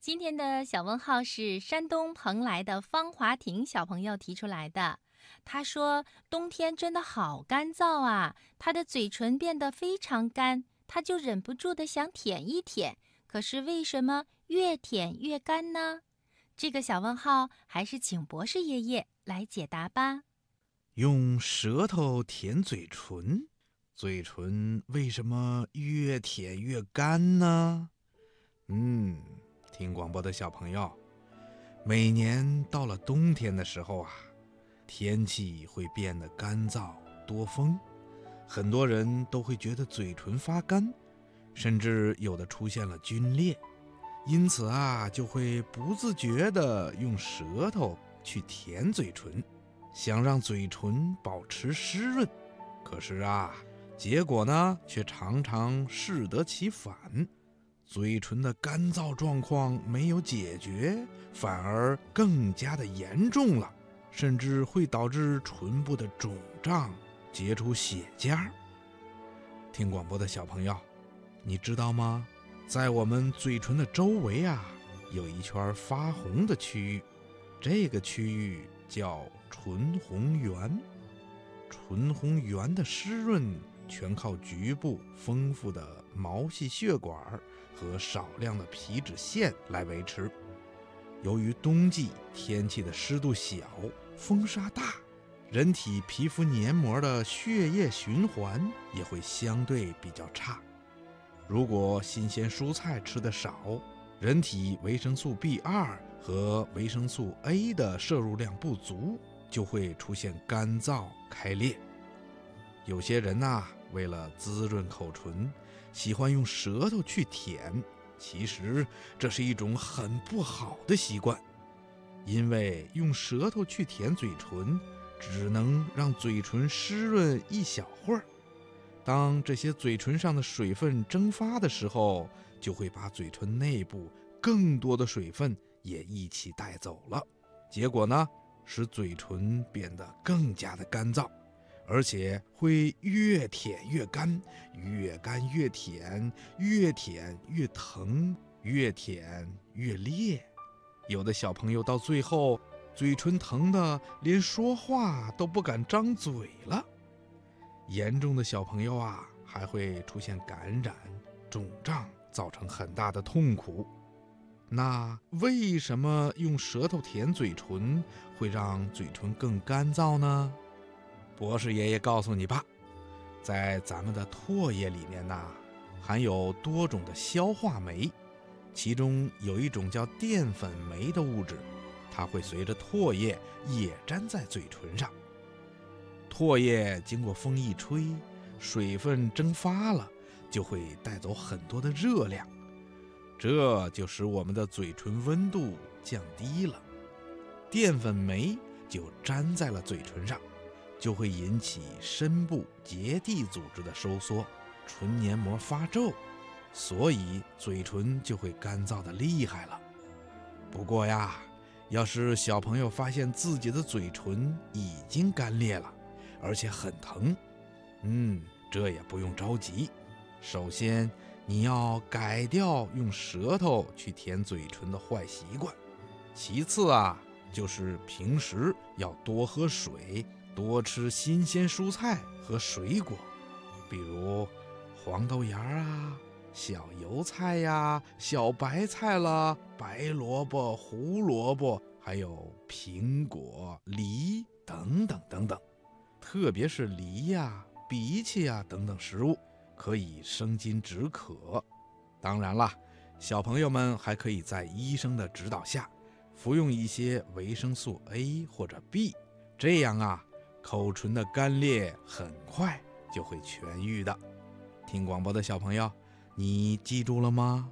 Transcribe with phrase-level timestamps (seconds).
[0.00, 4.98] 今天的小问号是山东蓬莱的方华婷小朋友提出来的。
[5.44, 12.96] 他说：“冬天真的好干燥啊，他的嘴唇变得非常干，他就忍不住的想舔一舔。
[13.26, 16.00] 可是为什么越舔越干呢？”
[16.56, 20.22] 这个小问号还是请博士爷爷来解答吧。
[20.94, 23.46] 用舌头舔嘴唇，
[23.94, 27.90] 嘴唇为什么越舔越干呢？
[28.68, 29.20] 嗯。
[29.80, 30.92] 听广播的小朋友，
[31.86, 34.10] 每年到了冬天的时候啊，
[34.86, 36.90] 天气会变得干燥
[37.26, 37.80] 多风，
[38.46, 40.86] 很多人都会觉得嘴唇发干，
[41.54, 43.58] 甚至有的出现了皲裂，
[44.26, 49.42] 因此啊，就会不自觉地用舌头去舔嘴唇，
[49.94, 52.28] 想让嘴唇保持湿润。
[52.84, 53.54] 可是啊，
[53.96, 56.94] 结果呢，却常常适得其反。
[57.90, 63.68] 嘴唇的干燥状况没有解决，反而更加的严重了，
[64.12, 66.94] 甚至会导致唇部的肿胀、
[67.32, 68.48] 结出血痂。
[69.72, 70.76] 听广播的小朋友，
[71.42, 72.24] 你知道吗？
[72.68, 74.64] 在我们嘴唇的周围啊，
[75.12, 77.02] 有一圈发红的区域，
[77.60, 80.80] 这个区域叫唇红缘。
[81.68, 83.52] 唇红缘的湿润。
[83.90, 87.18] 全靠局部丰富的毛细血管
[87.74, 90.30] 和少量的皮脂腺来维持。
[91.22, 93.56] 由于冬季天气的湿度小、
[94.16, 94.94] 风沙大，
[95.50, 100.58] 人体皮肤黏膜的血液循环也会相对比较差。
[101.46, 103.80] 如果新鲜蔬菜吃的少，
[104.20, 105.88] 人体维生素 B2
[106.22, 109.18] 和维生素 A 的摄入量不足，
[109.50, 111.76] 就会出现干燥开裂。
[112.86, 113.66] 有些人呐。
[113.92, 115.52] 为了滋润口唇，
[115.92, 117.82] 喜欢用舌头去舔，
[118.18, 118.86] 其实
[119.18, 121.40] 这是一种很不好的习惯，
[122.24, 124.78] 因为用舌头去舔嘴唇，
[125.18, 128.24] 只能让嘴唇湿润一小会儿。
[129.04, 132.28] 当这些嘴唇上的水分蒸发的时候，
[132.60, 134.10] 就会把嘴唇内部
[134.40, 137.22] 更多的水分也一起带走了，
[137.72, 138.28] 结果呢，
[138.64, 141.26] 使嘴唇变得更加的干燥。
[141.90, 144.40] 而且会越舔越干，
[144.74, 150.40] 越干越舔，越舔越疼，越舔越裂。
[151.08, 152.60] 有的小朋友到最后，
[152.94, 156.84] 嘴唇疼的连说话都不敢张嘴了。
[157.88, 160.94] 严重的小朋友啊，还会出现感染、
[161.50, 163.84] 肿胀，造成很大的痛苦。
[164.68, 168.00] 那为什么用舌头舔嘴唇
[168.38, 170.52] 会让嘴唇更干燥呢？
[171.40, 172.62] 博士爷爷告诉你吧，
[173.42, 175.42] 在咱们的唾液里面呢，
[176.02, 178.12] 含有多种的消化酶，
[178.74, 181.58] 其中有一种叫淀粉酶的物质，
[182.14, 185.10] 它会随着唾液也粘在嘴唇上。
[186.30, 188.04] 唾液经过风一吹，
[188.58, 190.06] 水分蒸发了，
[190.50, 192.46] 就会带走很多的热量，
[193.38, 195.74] 这就使我们的嘴唇温度
[196.04, 196.78] 降低了，
[197.70, 198.58] 淀粉酶
[198.90, 200.38] 就粘在了嘴唇上。
[201.00, 204.46] 就会引起深部结缔组织的收缩，
[204.86, 206.12] 唇黏膜发皱，
[206.72, 209.80] 所以嘴唇就会干燥的厉害了。
[210.70, 211.36] 不过呀，
[211.88, 215.92] 要是小朋友发现自己的嘴唇已经干裂了，
[216.42, 217.34] 而且很疼，
[218.02, 219.88] 嗯，这也不用着急。
[220.42, 221.10] 首先，
[221.46, 225.74] 你要改掉用舌头去舔嘴唇的坏习惯。
[226.34, 227.18] 其次啊，
[227.52, 230.24] 就是平时要多喝水。
[230.54, 233.16] 多吃新鲜蔬菜和水果，
[233.88, 234.46] 比如
[235.04, 236.16] 黄豆芽啊、
[236.52, 245.58] 小油菜呀、小白菜啦、白萝卜、胡萝卜，还有苹果、梨等等等等。
[246.20, 249.38] 特别是梨呀、荸荠呀等等食物，
[249.74, 251.64] 可以生津止渴。
[252.20, 252.74] 当然啦，
[253.18, 255.88] 小朋友们还可以在医生的指导下，
[256.34, 259.14] 服用一些维生素 A 或者 B，
[259.56, 260.22] 这样啊。
[260.62, 262.80] 口唇的干裂很快
[263.12, 264.16] 就会痊愈的。
[264.86, 265.90] 听广播的小朋友，
[266.34, 267.70] 你记住了吗？